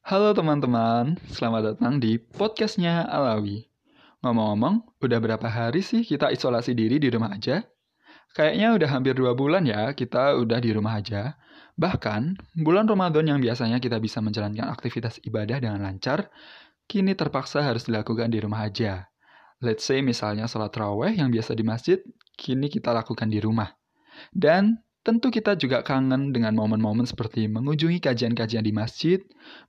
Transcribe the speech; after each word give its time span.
Halo 0.00 0.32
teman-teman, 0.32 1.20
selamat 1.28 1.76
datang 1.76 2.00
di 2.00 2.16
podcastnya 2.16 3.04
Alawi. 3.04 3.68
Ngomong-ngomong, 4.24 4.96
udah 4.96 5.18
berapa 5.20 5.44
hari 5.44 5.84
sih 5.84 6.08
kita 6.08 6.32
isolasi 6.32 6.72
diri 6.72 6.96
di 6.96 7.12
rumah 7.12 7.36
aja? 7.36 7.60
Kayaknya 8.32 8.80
udah 8.80 8.88
hampir 8.88 9.12
dua 9.12 9.36
bulan 9.36 9.68
ya 9.68 9.92
kita 9.92 10.40
udah 10.40 10.56
di 10.56 10.72
rumah 10.72 11.04
aja. 11.04 11.36
Bahkan, 11.76 12.32
bulan 12.64 12.88
Ramadan 12.88 13.28
yang 13.28 13.44
biasanya 13.44 13.76
kita 13.76 14.00
bisa 14.00 14.24
menjalankan 14.24 14.72
aktivitas 14.72 15.20
ibadah 15.20 15.60
dengan 15.60 15.84
lancar, 15.84 16.32
kini 16.88 17.12
terpaksa 17.12 17.60
harus 17.60 17.84
dilakukan 17.84 18.32
di 18.32 18.40
rumah 18.40 18.64
aja. 18.64 19.04
Let's 19.60 19.84
say 19.84 20.00
misalnya 20.00 20.48
sholat 20.48 20.72
raweh 20.72 21.12
yang 21.12 21.28
biasa 21.28 21.52
di 21.52 21.60
masjid, 21.60 22.00
kini 22.40 22.72
kita 22.72 22.96
lakukan 22.96 23.28
di 23.28 23.36
rumah. 23.36 23.68
Dan 24.32 24.80
tentu 25.00 25.32
kita 25.32 25.56
juga 25.56 25.80
kangen 25.80 26.32
dengan 26.32 26.52
momen-momen 26.52 27.08
seperti 27.08 27.48
mengunjungi 27.48 28.00
kajian-kajian 28.04 28.64
di 28.64 28.72
masjid, 28.72 29.18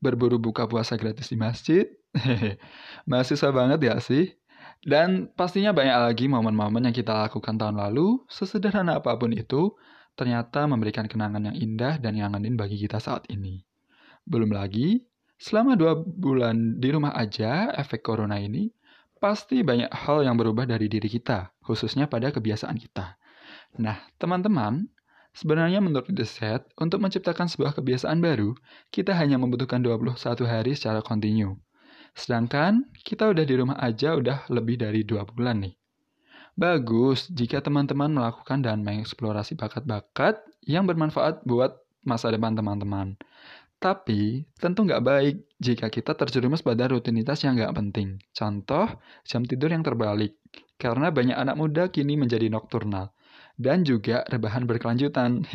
berburu 0.04 0.38
buka 0.38 0.68
puasa 0.68 1.00
gratis 1.00 1.32
di 1.32 1.38
masjid. 1.40 1.88
Mahasiswa 3.10 3.50
banget 3.56 3.80
ya 3.88 3.96
sih? 4.04 4.36
Dan 4.82 5.30
pastinya 5.38 5.72
banyak 5.72 5.94
lagi 5.94 6.26
momen-momen 6.26 6.90
yang 6.90 6.96
kita 6.96 7.30
lakukan 7.30 7.56
tahun 7.56 7.78
lalu, 7.78 8.26
sesederhana 8.28 8.98
apa 8.98 9.14
pun 9.14 9.30
itu, 9.30 9.78
ternyata 10.18 10.66
memberikan 10.66 11.06
kenangan 11.06 11.54
yang 11.54 11.56
indah 11.56 12.02
dan 12.02 12.18
ngangenin 12.18 12.58
bagi 12.58 12.82
kita 12.82 12.98
saat 12.98 13.30
ini. 13.30 13.62
Belum 14.26 14.50
lagi, 14.50 15.06
selama 15.38 15.78
dua 15.78 15.96
bulan 15.96 16.82
di 16.82 16.90
rumah 16.92 17.14
aja, 17.14 17.72
efek 17.78 18.02
corona 18.02 18.42
ini, 18.42 18.74
pasti 19.22 19.62
banyak 19.62 19.94
hal 19.94 20.26
yang 20.26 20.34
berubah 20.34 20.66
dari 20.66 20.90
diri 20.90 21.06
kita, 21.06 21.54
khususnya 21.62 22.10
pada 22.10 22.34
kebiasaan 22.34 22.78
kita. 22.82 23.22
Nah, 23.78 24.02
teman-teman, 24.18 24.90
sebenarnya 25.36 25.80
menurut 25.84 26.10
The 26.12 26.28
Set, 26.28 26.68
untuk 26.80 27.00
menciptakan 27.04 27.48
sebuah 27.48 27.76
kebiasaan 27.78 28.20
baru, 28.20 28.56
kita 28.94 29.16
hanya 29.16 29.40
membutuhkan 29.40 29.84
21 29.84 30.48
hari 30.48 30.76
secara 30.78 31.00
kontinu. 31.04 31.60
Sedangkan 32.12 32.92
kita 33.08 33.32
udah 33.32 33.46
di 33.48 33.56
rumah 33.56 33.80
aja 33.80 34.16
udah 34.20 34.48
lebih 34.52 34.80
dari 34.80 35.08
dua 35.08 35.24
bulan 35.24 35.64
nih. 35.64 35.76
Bagus 36.60 37.32
jika 37.32 37.64
teman-teman 37.64 38.12
melakukan 38.12 38.60
dan 38.60 38.84
mengeksplorasi 38.84 39.56
bakat-bakat 39.56 40.44
yang 40.68 40.84
bermanfaat 40.84 41.48
buat 41.48 41.80
masa 42.04 42.28
depan 42.30 42.52
teman-teman. 42.54 43.16
Tapi, 43.82 44.46
tentu 44.62 44.86
nggak 44.86 45.02
baik 45.02 45.36
jika 45.58 45.90
kita 45.90 46.14
terjerumus 46.14 46.62
pada 46.62 46.86
rutinitas 46.86 47.42
yang 47.42 47.58
nggak 47.58 47.74
penting. 47.74 48.22
Contoh, 48.30 48.86
jam 49.26 49.42
tidur 49.42 49.74
yang 49.74 49.82
terbalik. 49.82 50.38
Karena 50.78 51.10
banyak 51.10 51.34
anak 51.34 51.56
muda 51.58 51.84
kini 51.90 52.14
menjadi 52.14 52.46
nokturnal. 52.54 53.10
Dan 53.58 53.88
juga 53.88 54.24
rebahan 54.28 54.68
berkelanjutan. 54.68 55.48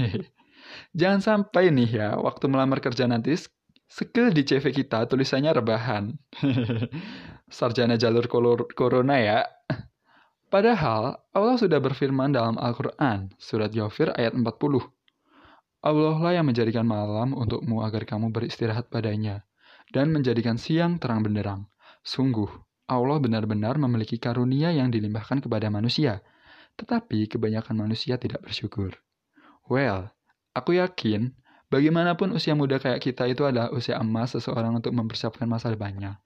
Jangan 0.98 1.20
sampai 1.22 1.70
nih 1.70 1.90
ya, 1.90 2.08
waktu 2.18 2.50
melamar 2.50 2.82
kerja 2.82 3.06
nanti 3.06 3.36
Skill 3.86 4.34
di 4.34 4.42
CV 4.42 4.74
kita 4.74 5.06
tulisannya 5.06 5.54
rebahan. 5.54 6.10
Sarjana 7.46 7.94
jalur 7.94 8.26
corona 8.74 9.16
ya. 9.22 9.46
Padahal 10.50 11.14
Allah 11.30 11.56
sudah 11.58 11.78
berfirman 11.78 12.34
dalam 12.34 12.58
Al-Quran, 12.58 13.30
surat 13.38 13.70
Yofir 13.70 14.10
ayat 14.14 14.34
40. 14.34 14.42
Allah 15.86 16.16
lah 16.18 16.32
yang 16.34 16.50
menjadikan 16.50 16.82
malam 16.82 17.30
untukmu 17.30 17.86
agar 17.86 18.02
kamu 18.02 18.34
beristirahat 18.34 18.90
padanya, 18.90 19.46
dan 19.94 20.10
menjadikan 20.10 20.58
siang 20.58 20.98
terang 20.98 21.22
benderang. 21.22 21.70
Sungguh, 22.02 22.50
Allah 22.90 23.18
benar-benar 23.22 23.78
memiliki 23.78 24.18
karunia 24.18 24.74
yang 24.74 24.90
dilimpahkan 24.90 25.46
kepada 25.46 25.70
manusia, 25.70 26.22
tetapi 26.76 27.28
kebanyakan 27.28 27.74
manusia 27.88 28.20
tidak 28.20 28.44
bersyukur. 28.44 28.94
Well, 29.66 30.12
aku 30.54 30.78
yakin 30.78 31.34
Bagaimanapun 31.66 32.30
usia 32.30 32.54
muda 32.54 32.78
kayak 32.78 33.02
kita 33.02 33.26
itu 33.26 33.42
adalah 33.42 33.74
usia 33.74 33.98
emas 33.98 34.38
seseorang 34.38 34.78
untuk 34.78 34.94
mempersiapkan 34.94 35.50
masa 35.50 35.74
depannya. 35.74 36.22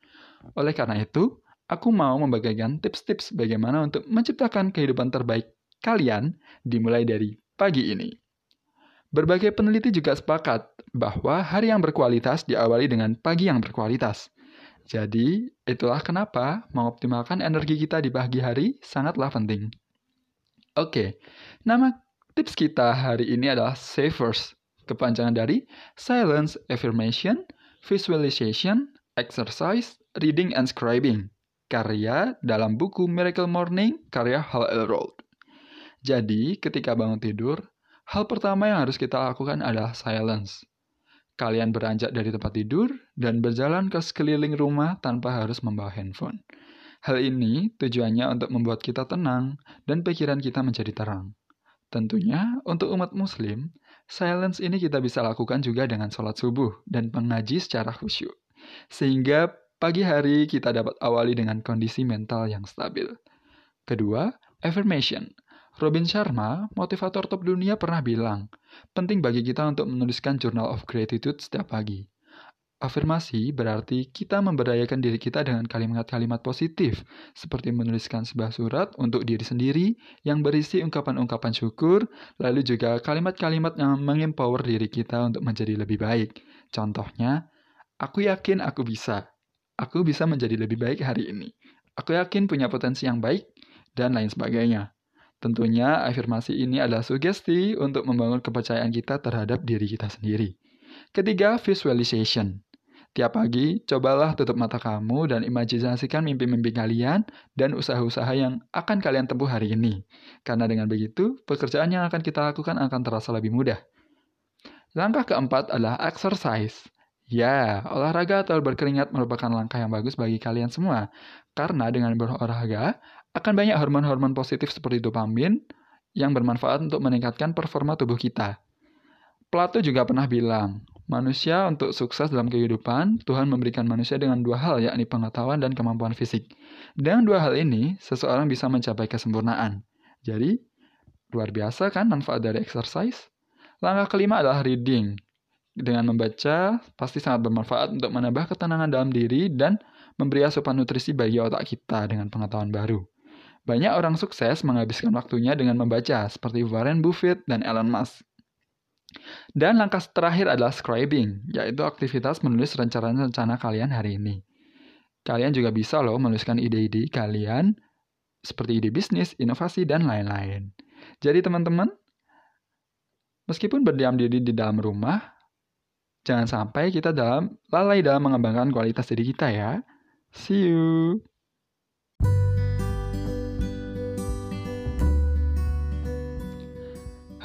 Oleh 0.53 0.77
karena 0.77 1.01
itu, 1.01 1.41
aku 1.65 1.89
mau 1.89 2.21
membagikan 2.21 2.77
tips-tips 2.77 3.33
bagaimana 3.33 3.89
untuk 3.89 4.05
menciptakan 4.05 4.69
kehidupan 4.69 5.09
terbaik 5.09 5.49
kalian 5.81 6.37
dimulai 6.61 7.09
dari 7.09 7.41
pagi 7.57 7.89
ini. 7.89 8.13
Berbagai 9.09 9.57
peneliti 9.57 9.89
juga 9.89 10.13
sepakat 10.13 10.93
bahwa 10.93 11.41
hari 11.41 11.73
yang 11.73 11.81
berkualitas 11.81 12.45
diawali 12.45 12.85
dengan 12.87 13.17
pagi 13.17 13.49
yang 13.49 13.65
berkualitas. 13.65 14.29
Jadi, 14.85 15.49
itulah 15.65 16.05
kenapa 16.05 16.69
mengoptimalkan 16.77 17.41
energi 17.41 17.81
kita 17.81 18.05
di 18.05 18.13
pagi 18.13 18.45
hari 18.45 18.77
sangatlah 18.85 19.33
penting. 19.33 19.73
Oke, 20.81 21.21
nama 21.61 21.93
tips 22.33 22.57
kita 22.57 22.97
hari 22.97 23.29
ini 23.29 23.53
adalah 23.53 23.77
Save 23.77 24.17
First 24.17 24.57
kepanjangan 24.89 25.37
dari 25.37 25.69
Silence 25.93 26.57
Affirmation, 26.73 27.45
Visualization, 27.85 28.89
Exercise, 29.21 30.01
Reading 30.25 30.57
and 30.57 30.73
Scribing, 30.73 31.29
karya 31.69 32.33
dalam 32.41 32.81
buku 32.81 33.05
Miracle 33.05 33.45
Morning 33.45 34.01
karya 34.09 34.41
Hal 34.41 34.73
Elrod. 34.73 35.13
Jadi, 36.01 36.57
ketika 36.57 36.97
bangun 36.97 37.21
tidur, 37.21 37.61
hal 38.09 38.25
pertama 38.25 38.73
yang 38.73 38.89
harus 38.89 38.97
kita 38.97 39.21
lakukan 39.21 39.61
adalah 39.61 39.93
silence. 39.93 40.65
Kalian 41.37 41.77
beranjak 41.77 42.17
dari 42.17 42.33
tempat 42.33 42.57
tidur 42.57 42.89
dan 43.21 43.45
berjalan 43.45 43.93
ke 43.93 44.01
sekeliling 44.01 44.57
rumah 44.57 44.97
tanpa 45.05 45.45
harus 45.45 45.61
membawa 45.61 45.93
handphone. 45.93 46.41
Hal 47.01 47.17
ini 47.21 47.73
tujuannya 47.81 48.29
untuk 48.29 48.53
membuat 48.53 48.85
kita 48.85 49.09
tenang 49.09 49.57
dan 49.89 50.05
pikiran 50.05 50.37
kita 50.37 50.61
menjadi 50.61 50.93
terang. 50.93 51.33
Tentunya, 51.91 52.61
untuk 52.69 52.93
umat 52.93 53.17
Muslim, 53.17 53.73
Silence 54.11 54.59
ini 54.59 54.77
kita 54.83 54.99
bisa 54.99 55.23
lakukan 55.23 55.63
juga 55.63 55.87
dengan 55.87 56.11
sholat 56.11 56.35
subuh 56.35 56.83
dan 56.83 57.15
mengaji 57.15 57.63
secara 57.63 57.95
khusyuk. 57.95 58.35
Sehingga 58.91 59.55
pagi 59.79 60.03
hari 60.03 60.51
kita 60.51 60.75
dapat 60.75 60.99
awali 60.99 61.39
dengan 61.39 61.63
kondisi 61.63 62.03
mental 62.03 62.51
yang 62.51 62.67
stabil. 62.67 63.07
Kedua, 63.87 64.35
affirmation. 64.67 65.31
Robin 65.79 66.05
Sharma, 66.05 66.67
motivator 66.75 67.25
top 67.31 67.47
dunia 67.47 67.79
pernah 67.79 68.03
bilang, 68.03 68.51
penting 68.93 69.23
bagi 69.23 69.41
kita 69.41 69.65
untuk 69.65 69.87
menuliskan 69.87 70.37
Journal 70.37 70.69
of 70.75 70.85
Gratitude 70.85 71.39
setiap 71.39 71.71
pagi. 71.73 72.05
Afirmasi 72.81 73.53
berarti 73.53 74.09
kita 74.09 74.41
memberdayakan 74.41 75.05
diri 75.05 75.21
kita 75.21 75.45
dengan 75.45 75.69
kalimat-kalimat 75.69 76.41
positif, 76.41 77.05
seperti 77.37 77.77
menuliskan 77.77 78.25
sebuah 78.25 78.57
surat 78.57 78.89
untuk 78.97 79.29
diri 79.29 79.45
sendiri 79.45 80.01
yang 80.25 80.41
berisi 80.41 80.81
ungkapan-ungkapan 80.81 81.53
syukur, 81.53 82.09
lalu 82.41 82.65
juga 82.65 82.97
kalimat-kalimat 83.05 83.77
yang 83.77 84.01
mengempower 84.01 84.65
diri 84.65 84.89
kita 84.89 85.29
untuk 85.29 85.45
menjadi 85.45 85.77
lebih 85.77 86.01
baik. 86.01 86.41
Contohnya, 86.73 87.53
aku 88.01 88.25
yakin 88.25 88.65
aku 88.65 88.81
bisa. 88.81 89.29
Aku 89.77 90.01
bisa 90.01 90.25
menjadi 90.25 90.57
lebih 90.57 90.81
baik 90.81 91.05
hari 91.05 91.29
ini. 91.29 91.53
Aku 92.01 92.17
yakin 92.17 92.49
punya 92.49 92.73
potensi 92.73 93.05
yang 93.05 93.21
baik, 93.21 93.45
dan 93.93 94.17
lain 94.17 94.33
sebagainya. 94.33 94.97
Tentunya 95.37 96.01
afirmasi 96.09 96.57
ini 96.57 96.81
adalah 96.81 97.05
sugesti 97.05 97.77
untuk 97.77 98.09
membangun 98.09 98.41
kepercayaan 98.41 98.89
kita 98.89 99.21
terhadap 99.21 99.69
diri 99.69 99.85
kita 99.85 100.09
sendiri. 100.09 100.57
Ketiga, 101.13 101.61
visualization. 101.61 102.65
Tiap 103.11 103.35
pagi, 103.35 103.83
cobalah 103.83 104.39
tutup 104.39 104.55
mata 104.55 104.79
kamu 104.79 105.35
dan 105.35 105.41
imajinasikan 105.43 106.23
mimpi-mimpi 106.23 106.71
kalian 106.71 107.27
dan 107.59 107.75
usaha-usaha 107.75 108.31
yang 108.39 108.63
akan 108.71 109.03
kalian 109.03 109.27
tempuh 109.27 109.51
hari 109.51 109.75
ini. 109.75 110.07
Karena 110.47 110.71
dengan 110.71 110.87
begitu, 110.87 111.43
pekerjaan 111.43 111.91
yang 111.91 112.07
akan 112.07 112.23
kita 112.23 112.55
lakukan 112.55 112.79
akan 112.79 113.01
terasa 113.03 113.35
lebih 113.35 113.51
mudah. 113.51 113.83
Langkah 114.95 115.27
keempat 115.27 115.75
adalah 115.75 115.99
exercise. 116.07 116.87
Ya, 117.27 117.83
olahraga 117.91 118.47
atau 118.47 118.63
berkeringat 118.63 119.11
merupakan 119.11 119.51
langkah 119.51 119.83
yang 119.83 119.91
bagus 119.91 120.15
bagi 120.15 120.39
kalian 120.39 120.71
semua. 120.71 121.11
Karena 121.59 121.91
dengan 121.91 122.15
berolahraga, 122.15 123.03
akan 123.35 123.53
banyak 123.59 123.75
hormon-hormon 123.75 124.39
positif 124.39 124.71
seperti 124.71 125.03
dopamin 125.03 125.59
yang 126.15 126.31
bermanfaat 126.31 126.87
untuk 126.87 127.03
meningkatkan 127.03 127.59
performa 127.59 127.99
tubuh 127.99 128.19
kita. 128.19 128.63
Plato 129.51 129.83
juga 129.83 130.07
pernah 130.07 130.31
bilang, 130.31 130.87
Manusia 131.11 131.67
untuk 131.67 131.91
sukses 131.91 132.31
dalam 132.31 132.47
kehidupan, 132.47 133.27
Tuhan 133.27 133.51
memberikan 133.51 133.83
manusia 133.83 134.15
dengan 134.15 134.47
dua 134.47 134.55
hal, 134.55 134.79
yakni 134.79 135.03
pengetahuan 135.03 135.59
dan 135.59 135.75
kemampuan 135.75 136.15
fisik. 136.15 136.47
Dengan 136.95 137.27
dua 137.27 137.43
hal 137.43 137.59
ini, 137.59 137.99
seseorang 137.99 138.47
bisa 138.47 138.71
mencapai 138.71 139.11
kesempurnaan. 139.11 139.83
Jadi, 140.23 140.63
luar 141.35 141.51
biasa 141.51 141.91
kan 141.91 142.07
manfaat 142.07 142.47
dari 142.47 142.63
exercise? 142.63 143.27
Langkah 143.83 144.15
kelima 144.15 144.39
adalah 144.39 144.63
reading. 144.63 145.19
Dengan 145.75 146.15
membaca, 146.15 146.79
pasti 146.95 147.19
sangat 147.19 147.43
bermanfaat 147.43 147.91
untuk 147.91 148.15
menambah 148.15 148.55
ketenangan 148.55 148.95
dalam 148.95 149.11
diri 149.11 149.51
dan 149.51 149.83
memberi 150.15 150.47
asupan 150.47 150.79
nutrisi 150.79 151.11
bagi 151.11 151.43
otak 151.43 151.67
kita 151.67 152.07
dengan 152.07 152.31
pengetahuan 152.31 152.71
baru. 152.71 153.03
Banyak 153.67 153.99
orang 153.99 154.15
sukses 154.15 154.63
menghabiskan 154.63 155.11
waktunya 155.11 155.59
dengan 155.59 155.75
membaca, 155.75 156.31
seperti 156.31 156.63
Warren 156.63 157.03
Buffett 157.03 157.43
dan 157.51 157.67
Elon 157.67 157.91
Musk. 157.91 158.30
Dan 159.51 159.83
langkah 159.83 160.01
terakhir 160.01 160.51
adalah 160.51 160.71
scribing, 160.71 161.43
yaitu 161.51 161.83
aktivitas 161.83 162.43
menulis 162.47 162.75
rencana-rencana 162.79 163.59
kalian 163.59 163.91
hari 163.91 164.17
ini. 164.17 164.43
Kalian 165.27 165.53
juga 165.53 165.75
bisa 165.75 166.01
loh 166.01 166.17
menuliskan 166.17 166.57
ide-ide 166.57 167.11
kalian 167.13 167.77
seperti 168.41 168.81
ide 168.81 168.89
bisnis, 168.89 169.37
inovasi, 169.37 169.85
dan 169.85 170.09
lain-lain. 170.09 170.73
Jadi 171.21 171.45
teman-teman, 171.45 171.93
meskipun 173.45 173.85
berdiam 173.85 174.17
diri 174.17 174.41
di 174.41 174.57
dalam 174.57 174.81
rumah, 174.81 175.21
Jangan 176.21 176.47
sampai 176.47 176.93
kita 176.93 177.17
dalam 177.17 177.57
lalai 177.73 178.05
dalam 178.05 178.29
mengembangkan 178.29 178.69
kualitas 178.69 179.09
diri 179.09 179.33
kita 179.33 179.49
ya. 179.49 179.81
See 180.37 180.69
you. 180.69 181.25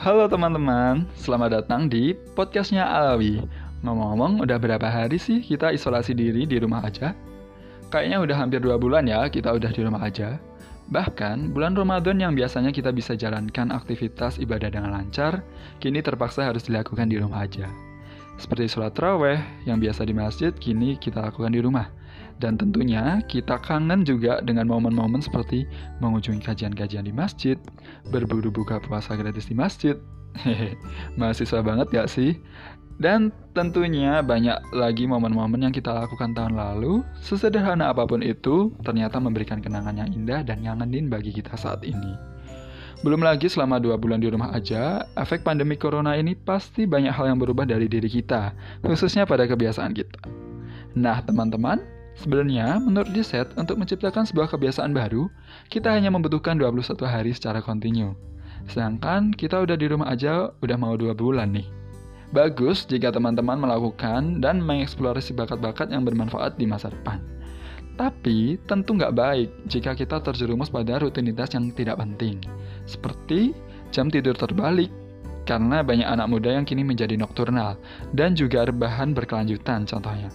Halo 0.05 0.29
teman-teman, 0.29 1.09
selamat 1.17 1.49
datang 1.65 1.89
di 1.89 2.13
podcastnya 2.37 2.85
Alawi. 2.85 3.41
Ngomong-ngomong, 3.81 4.37
udah 4.45 4.61
berapa 4.61 4.85
hari 4.85 5.17
sih 5.17 5.41
kita 5.41 5.73
isolasi 5.73 6.13
diri 6.13 6.45
di 6.45 6.61
rumah 6.61 6.85
aja? 6.85 7.17
Kayaknya 7.89 8.21
udah 8.21 8.37
hampir 8.37 8.61
dua 8.61 8.77
bulan 8.77 9.09
ya 9.09 9.25
kita 9.25 9.49
udah 9.49 9.73
di 9.73 9.81
rumah 9.81 10.05
aja. 10.05 10.37
Bahkan, 10.93 11.57
bulan 11.57 11.73
Ramadan 11.73 12.21
yang 12.21 12.37
biasanya 12.37 12.69
kita 12.69 12.93
bisa 12.93 13.17
jalankan 13.17 13.73
aktivitas 13.73 14.37
ibadah 14.37 14.69
dengan 14.69 14.93
lancar, 14.93 15.41
kini 15.81 16.05
terpaksa 16.05 16.53
harus 16.53 16.69
dilakukan 16.69 17.09
di 17.09 17.17
rumah 17.17 17.41
aja. 17.41 17.65
Seperti 18.37 18.77
sholat 18.77 18.93
raweh 19.01 19.41
yang 19.65 19.81
biasa 19.81 20.05
di 20.05 20.13
masjid, 20.13 20.53
kini 20.53 21.01
kita 21.01 21.17
lakukan 21.17 21.49
di 21.49 21.65
rumah. 21.65 21.89
Dan 22.35 22.59
tentunya 22.59 23.23
kita 23.31 23.63
kangen 23.63 24.03
juga 24.03 24.43
dengan 24.43 24.67
momen-momen 24.67 25.23
seperti 25.23 25.63
mengunjungi 26.03 26.43
kajian-kajian 26.43 27.07
di 27.07 27.15
masjid, 27.15 27.55
berburu 28.11 28.51
buka 28.51 28.83
puasa 28.83 29.15
gratis 29.15 29.47
di 29.47 29.55
masjid. 29.55 29.95
Hehe, 30.35 30.75
mahasiswa 31.15 31.63
banget 31.63 31.87
gak 31.95 32.11
sih? 32.11 32.35
Dan 32.95 33.31
tentunya 33.51 34.23
banyak 34.23 34.71
lagi 34.71 35.03
momen-momen 35.03 35.67
yang 35.67 35.75
kita 35.75 35.91
lakukan 35.91 36.31
tahun 36.31 36.55
lalu, 36.55 37.03
sesederhana 37.19 37.91
apa 37.91 38.07
pun 38.07 38.23
itu, 38.23 38.71
ternyata 38.88 39.19
memberikan 39.19 39.59
kenangan 39.59 39.99
yang 39.99 40.11
indah 40.15 40.43
dan 40.47 40.63
ngangenin 40.63 41.11
bagi 41.11 41.35
kita 41.35 41.59
saat 41.59 41.83
ini. 41.83 42.15
Belum 43.03 43.19
lagi 43.19 43.51
selama 43.51 43.83
dua 43.83 43.99
bulan 43.99 44.23
di 44.23 44.31
rumah 44.31 44.55
aja, 44.55 45.03
efek 45.19 45.43
pandemi 45.43 45.75
corona 45.75 46.15
ini 46.15 46.39
pasti 46.39 46.88
banyak 46.88 47.11
hal 47.11 47.35
yang 47.35 47.39
berubah 47.39 47.67
dari 47.67 47.91
diri 47.91 48.07
kita, 48.07 48.55
khususnya 48.79 49.27
pada 49.27 49.43
kebiasaan 49.43 49.91
kita. 49.91 50.23
Nah, 50.95 51.19
teman-teman, 51.27 51.83
sebenarnya 52.19 52.79
menurut 52.79 53.12
riset 53.12 53.51
untuk 53.59 53.79
menciptakan 53.79 54.25
sebuah 54.27 54.51
kebiasaan 54.51 54.91
baru, 54.95 55.27
kita 55.67 55.91
hanya 55.91 56.12
membutuhkan 56.12 56.57
21 56.59 57.03
hari 57.06 57.31
secara 57.35 57.59
kontinu. 57.59 58.15
Sedangkan 58.65 59.35
kita 59.35 59.62
udah 59.62 59.77
di 59.77 59.85
rumah 59.85 60.09
aja 60.09 60.50
udah 60.63 60.77
mau 60.79 60.97
dua 60.97 61.13
bulan 61.13 61.53
nih. 61.53 61.67
Bagus 62.33 62.89
jika 62.89 63.13
teman-teman 63.13 63.56
melakukan 63.56 64.41
dan 64.41 64.59
mengeksplorasi 64.59 65.38
bakat-bakat 65.38 65.94
yang 65.94 66.03
bermanfaat 66.03 66.57
di 66.57 66.65
masa 66.65 66.89
depan. 66.89 67.21
Tapi 67.95 68.59
tentu 68.67 68.91
nggak 68.97 69.15
baik 69.15 69.50
jika 69.71 69.95
kita 69.95 70.19
terjerumus 70.19 70.67
pada 70.67 71.00
rutinitas 71.00 71.56
yang 71.56 71.71
tidak 71.71 71.95
penting, 71.95 72.44
seperti 72.83 73.56
jam 73.95 74.12
tidur 74.12 74.35
terbalik, 74.35 74.91
karena 75.47 75.79
banyak 75.79 76.03
anak 76.03 76.27
muda 76.27 76.51
yang 76.51 76.67
kini 76.67 76.83
menjadi 76.83 77.15
nokturnal, 77.15 77.79
dan 78.12 78.35
juga 78.35 78.67
rebahan 78.67 79.15
berkelanjutan 79.15 79.88
contohnya. 79.88 80.27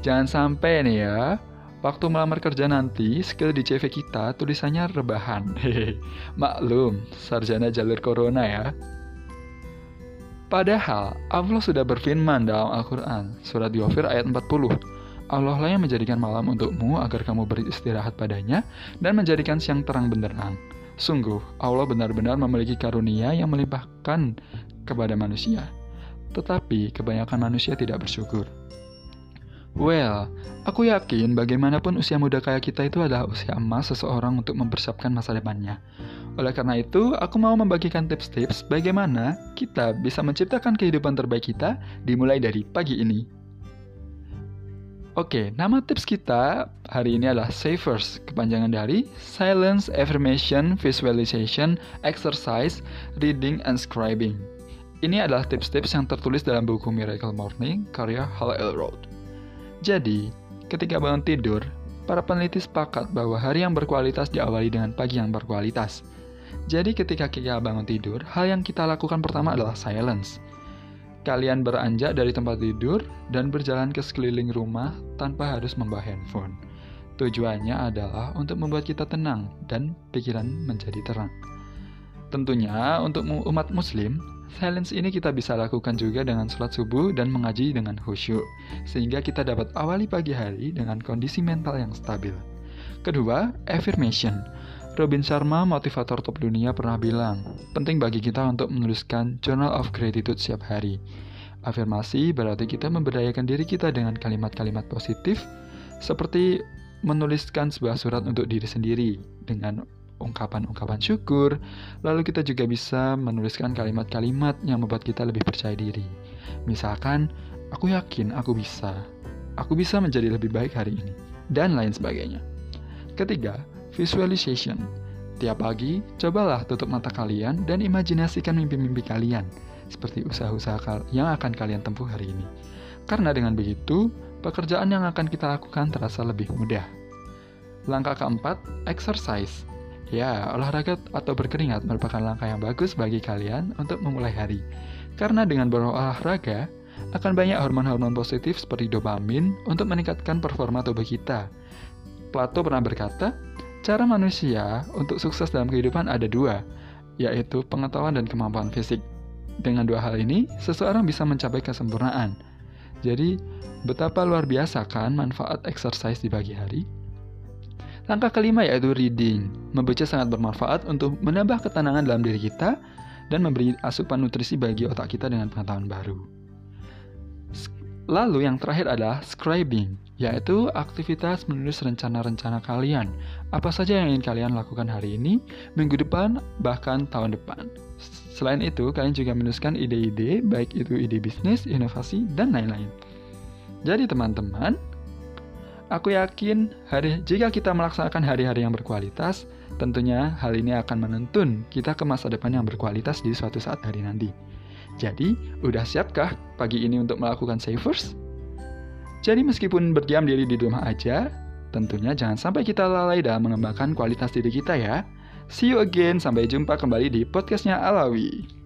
Jangan 0.00 0.24
sampai 0.24 0.80
nih 0.80 0.96
ya, 1.04 1.36
waktu 1.84 2.08
melamar 2.08 2.40
kerja 2.40 2.64
nanti, 2.64 3.20
skill 3.20 3.52
di 3.52 3.60
CV 3.60 3.92
kita 3.92 4.32
tulisannya 4.32 4.88
rebahan. 4.96 5.52
Hehe, 5.60 6.00
maklum, 6.40 7.04
sarjana 7.12 7.68
jalur 7.68 8.00
corona 8.00 8.42
ya. 8.48 8.64
Padahal 10.48 11.14
Allah 11.30 11.60
sudah 11.62 11.84
berfirman 11.84 12.48
dalam 12.48 12.74
Al-Quran, 12.74 13.38
surat 13.44 13.70
Yofir 13.70 14.08
ayat 14.08 14.26
40. 14.26 14.40
Allah 15.30 15.54
lah 15.54 15.70
yang 15.70 15.86
menjadikan 15.86 16.18
malam 16.18 16.50
untukmu 16.50 16.98
agar 16.98 17.22
kamu 17.22 17.46
beristirahat 17.46 18.18
padanya 18.18 18.66
dan 18.98 19.14
menjadikan 19.14 19.62
siang 19.62 19.86
terang 19.86 20.10
benderang. 20.10 20.58
Sungguh, 20.98 21.38
Allah 21.62 21.86
benar-benar 21.86 22.34
memiliki 22.34 22.74
karunia 22.74 23.30
yang 23.30 23.52
melimpahkan 23.52 24.36
kepada 24.82 25.14
manusia. 25.14 25.70
Tetapi 26.34 26.90
kebanyakan 26.90 27.46
manusia 27.46 27.78
tidak 27.78 28.02
bersyukur. 28.02 28.59
Well, 29.78 30.26
aku 30.66 30.90
yakin 30.90 31.32
bagaimanapun 31.38 31.96
usia 31.96 32.18
muda 32.18 32.42
kayak 32.42 32.66
kita 32.66 32.90
itu 32.90 33.00
adalah 33.00 33.30
usia 33.30 33.54
emas 33.54 33.88
seseorang 33.88 34.42
untuk 34.42 34.58
mempersiapkan 34.58 35.14
masa 35.14 35.32
depannya. 35.32 35.78
Oleh 36.38 36.54
karena 36.54 36.78
itu, 36.78 37.14
aku 37.18 37.36
mau 37.38 37.54
membagikan 37.58 38.06
tips-tips 38.06 38.66
bagaimana 38.66 39.34
kita 39.58 39.94
bisa 39.98 40.22
menciptakan 40.22 40.78
kehidupan 40.78 41.18
terbaik 41.18 41.50
kita 41.50 41.78
dimulai 42.06 42.38
dari 42.38 42.62
pagi 42.62 43.02
ini. 43.02 43.26
Oke, 45.18 45.50
nama 45.58 45.82
tips 45.82 46.06
kita 46.06 46.70
hari 46.86 47.18
ini 47.18 47.26
adalah 47.26 47.50
Savers, 47.50 48.22
kepanjangan 48.30 48.70
dari 48.70 49.10
Silence, 49.18 49.90
Affirmation, 49.90 50.78
Visualization, 50.78 51.74
Exercise, 52.06 52.78
Reading, 53.18 53.58
and 53.66 53.74
Scribing. 53.74 54.38
Ini 55.02 55.26
adalah 55.26 55.42
tips-tips 55.50 55.98
yang 55.98 56.06
tertulis 56.06 56.46
dalam 56.46 56.62
buku 56.62 56.94
Miracle 56.94 57.34
Morning 57.34 57.90
karya 57.90 58.22
Hal 58.38 58.54
Elrod. 58.54 59.09
Jadi, 59.80 60.28
ketika 60.68 61.00
bangun 61.00 61.24
tidur, 61.24 61.64
para 62.04 62.20
peneliti 62.20 62.60
sepakat 62.60 63.14
bahwa 63.16 63.40
hari 63.40 63.64
yang 63.64 63.72
berkualitas 63.72 64.28
diawali 64.28 64.68
dengan 64.68 64.92
pagi 64.92 65.16
yang 65.16 65.32
berkualitas. 65.32 66.04
Jadi 66.66 66.92
ketika 66.92 67.30
kita 67.30 67.62
bangun 67.62 67.86
tidur, 67.86 68.20
hal 68.26 68.50
yang 68.50 68.60
kita 68.66 68.82
lakukan 68.84 69.22
pertama 69.22 69.54
adalah 69.54 69.78
silence. 69.78 70.42
Kalian 71.22 71.62
beranjak 71.62 72.16
dari 72.16 72.32
tempat 72.32 72.58
tidur 72.58 73.04
dan 73.30 73.52
berjalan 73.52 73.92
ke 73.92 74.00
sekeliling 74.00 74.50
rumah 74.50 74.96
tanpa 75.20 75.56
harus 75.56 75.76
membawa 75.76 76.00
handphone. 76.00 76.56
Tujuannya 77.20 77.76
adalah 77.92 78.32
untuk 78.34 78.56
membuat 78.56 78.88
kita 78.88 79.04
tenang 79.04 79.52
dan 79.68 79.92
pikiran 80.10 80.48
menjadi 80.64 80.96
terang. 81.04 81.28
Tentunya 82.32 82.98
untuk 83.04 83.28
umat 83.28 83.68
muslim, 83.68 84.16
silence 84.58 84.90
ini 84.90 85.14
kita 85.14 85.30
bisa 85.30 85.54
lakukan 85.54 85.94
juga 85.94 86.26
dengan 86.26 86.50
sholat 86.50 86.74
subuh 86.74 87.14
dan 87.14 87.30
mengaji 87.30 87.70
dengan 87.70 87.94
khusyuk, 88.00 88.42
sehingga 88.88 89.22
kita 89.22 89.46
dapat 89.46 89.70
awali 89.78 90.10
pagi 90.10 90.34
hari 90.34 90.74
dengan 90.74 90.98
kondisi 90.98 91.38
mental 91.38 91.78
yang 91.78 91.94
stabil. 91.94 92.34
Kedua, 93.06 93.54
affirmation. 93.70 94.42
Robin 94.98 95.22
Sharma, 95.22 95.62
motivator 95.62 96.20
top 96.20 96.42
dunia, 96.42 96.74
pernah 96.74 96.98
bilang, 96.98 97.40
penting 97.72 98.02
bagi 98.02 98.18
kita 98.18 98.42
untuk 98.42 98.68
menuliskan 98.68 99.38
Journal 99.40 99.70
of 99.72 99.94
Gratitude 99.94 100.36
setiap 100.36 100.66
hari. 100.66 100.98
Afirmasi 101.62 102.32
berarti 102.34 102.66
kita 102.66 102.90
memberdayakan 102.90 103.46
diri 103.46 103.64
kita 103.64 103.94
dengan 103.94 104.18
kalimat-kalimat 104.18 104.90
positif, 104.90 105.40
seperti 106.02 106.60
menuliskan 107.00 107.72
sebuah 107.72 107.96
surat 107.96 108.26
untuk 108.28 108.44
diri 108.48 108.68
sendiri 108.68 109.10
dengan 109.48 109.84
ungkapan-ungkapan 110.20 111.00
syukur, 111.00 111.56
lalu 112.04 112.20
kita 112.22 112.44
juga 112.44 112.68
bisa 112.68 113.16
menuliskan 113.16 113.72
kalimat-kalimat 113.72 114.60
yang 114.62 114.84
membuat 114.84 115.02
kita 115.02 115.24
lebih 115.24 115.42
percaya 115.42 115.74
diri. 115.74 116.04
Misalkan, 116.68 117.32
aku 117.72 117.90
yakin 117.90 118.36
aku 118.36 118.52
bisa, 118.52 118.92
aku 119.56 119.74
bisa 119.74 119.98
menjadi 119.98 120.30
lebih 120.30 120.52
baik 120.52 120.76
hari 120.76 121.00
ini, 121.00 121.12
dan 121.48 121.74
lain 121.74 121.90
sebagainya. 121.90 122.44
Ketiga, 123.16 123.58
Visualization. 123.90 124.78
Tiap 125.40 125.64
pagi, 125.64 126.04
cobalah 126.20 126.62
tutup 126.68 126.86
mata 126.86 127.08
kalian 127.10 127.64
dan 127.64 127.80
imajinasikan 127.80 128.54
mimpi-mimpi 128.54 129.00
kalian, 129.02 129.48
seperti 129.88 130.22
usaha-usaha 130.22 131.08
yang 131.10 131.26
akan 131.32 131.52
kalian 131.56 131.80
tempuh 131.80 132.06
hari 132.06 132.30
ini. 132.30 132.46
Karena 133.08 133.32
dengan 133.34 133.56
begitu, 133.56 134.12
pekerjaan 134.44 134.92
yang 134.92 135.02
akan 135.02 135.26
kita 135.26 135.58
lakukan 135.58 135.90
terasa 135.90 136.22
lebih 136.22 136.52
mudah. 136.54 136.84
Langkah 137.88 138.14
keempat, 138.14 138.60
exercise. 138.84 139.64
Ya, 140.10 140.50
olahraga 140.50 140.98
atau 141.14 141.32
berkeringat 141.38 141.86
merupakan 141.86 142.18
langkah 142.18 142.50
yang 142.50 142.58
bagus 142.58 142.98
bagi 142.98 143.22
kalian 143.22 143.78
untuk 143.78 144.02
memulai 144.02 144.34
hari. 144.34 144.58
Karena 145.14 145.46
dengan 145.46 145.70
berolahraga, 145.70 146.66
akan 147.14 147.32
banyak 147.32 147.56
hormon-hormon 147.56 148.12
positif 148.12 148.58
seperti 148.58 148.90
dopamin 148.90 149.54
untuk 149.70 149.86
meningkatkan 149.86 150.42
performa 150.42 150.82
tubuh 150.82 151.06
kita. 151.06 151.46
Plato 152.34 152.60
pernah 152.66 152.82
berkata, 152.82 153.34
Cara 153.80 154.04
manusia 154.04 154.84
untuk 154.92 155.16
sukses 155.16 155.48
dalam 155.48 155.72
kehidupan 155.72 156.04
ada 156.04 156.28
dua, 156.28 156.60
yaitu 157.16 157.64
pengetahuan 157.64 158.12
dan 158.12 158.28
kemampuan 158.28 158.68
fisik. 158.68 159.00
Dengan 159.64 159.88
dua 159.88 160.04
hal 160.04 160.20
ini, 160.20 160.44
seseorang 160.60 161.08
bisa 161.08 161.24
mencapai 161.24 161.64
kesempurnaan. 161.64 162.36
Jadi, 163.00 163.40
betapa 163.88 164.20
luar 164.28 164.44
biasa 164.44 164.84
kan 164.84 165.16
manfaat 165.16 165.64
exercise 165.64 166.20
di 166.20 166.28
pagi 166.28 166.52
hari? 166.52 166.99
Langkah 168.10 168.42
kelima 168.42 168.66
yaitu 168.66 168.90
reading. 168.90 169.54
Membaca 169.70 170.02
sangat 170.02 170.34
bermanfaat 170.34 170.82
untuk 170.90 171.14
menambah 171.22 171.62
ketenangan 171.62 172.02
dalam 172.02 172.26
diri 172.26 172.42
kita 172.42 172.74
dan 173.30 173.38
memberi 173.46 173.78
asupan 173.86 174.26
nutrisi 174.26 174.58
bagi 174.58 174.82
otak 174.82 175.14
kita 175.14 175.30
dengan 175.30 175.46
pengetahuan 175.46 175.86
baru. 175.86 176.18
Lalu 178.10 178.50
yang 178.50 178.58
terakhir 178.58 178.90
adalah 178.90 179.22
scribing, 179.22 179.94
yaitu 180.18 180.66
aktivitas 180.74 181.46
menulis 181.46 181.78
rencana-rencana 181.86 182.58
kalian. 182.66 183.06
Apa 183.54 183.70
saja 183.70 184.02
yang 184.02 184.10
ingin 184.10 184.26
kalian 184.26 184.52
lakukan 184.58 184.90
hari 184.90 185.14
ini, 185.14 185.38
minggu 185.78 185.94
depan, 185.94 186.42
bahkan 186.66 187.06
tahun 187.06 187.38
depan. 187.38 187.70
Selain 188.34 188.58
itu, 188.58 188.90
kalian 188.90 189.14
juga 189.14 189.38
menuliskan 189.38 189.78
ide-ide, 189.78 190.42
baik 190.42 190.74
itu 190.74 190.98
ide 190.98 191.22
bisnis, 191.22 191.62
inovasi, 191.70 192.26
dan 192.34 192.50
lain-lain. 192.50 192.90
Jadi 193.86 194.10
teman-teman, 194.10 194.74
aku 195.90 196.14
yakin 196.14 196.70
hari 196.88 197.20
jika 197.26 197.50
kita 197.50 197.74
melaksanakan 197.74 198.22
hari-hari 198.22 198.62
yang 198.62 198.72
berkualitas, 198.72 199.44
tentunya 199.76 200.32
hal 200.38 200.54
ini 200.54 200.72
akan 200.78 201.04
menuntun 201.04 201.66
kita 201.68 201.92
ke 201.92 202.06
masa 202.06 202.30
depan 202.30 202.54
yang 202.54 202.64
berkualitas 202.64 203.20
di 203.20 203.34
suatu 203.34 203.58
saat 203.58 203.82
hari 203.82 204.06
nanti. 204.06 204.30
Jadi, 204.96 205.34
udah 205.66 205.82
siapkah 205.82 206.34
pagi 206.56 206.86
ini 206.86 207.02
untuk 207.02 207.18
melakukan 207.18 207.58
savers? 207.58 208.14
Jadi 209.20 209.44
meskipun 209.44 209.92
berdiam 209.92 210.24
diri 210.24 210.48
di 210.48 210.56
rumah 210.56 210.80
aja, 210.86 211.28
tentunya 211.74 212.16
jangan 212.16 212.40
sampai 212.40 212.64
kita 212.64 212.88
lalai 212.88 213.20
dalam 213.20 213.44
mengembangkan 213.44 213.92
kualitas 213.92 214.32
diri 214.32 214.48
kita 214.48 214.76
ya. 214.80 215.04
See 215.50 215.68
you 215.72 215.82
again, 215.82 216.22
sampai 216.22 216.46
jumpa 216.46 216.78
kembali 216.78 217.10
di 217.10 217.22
podcastnya 217.26 217.76
Alawi. 217.76 218.59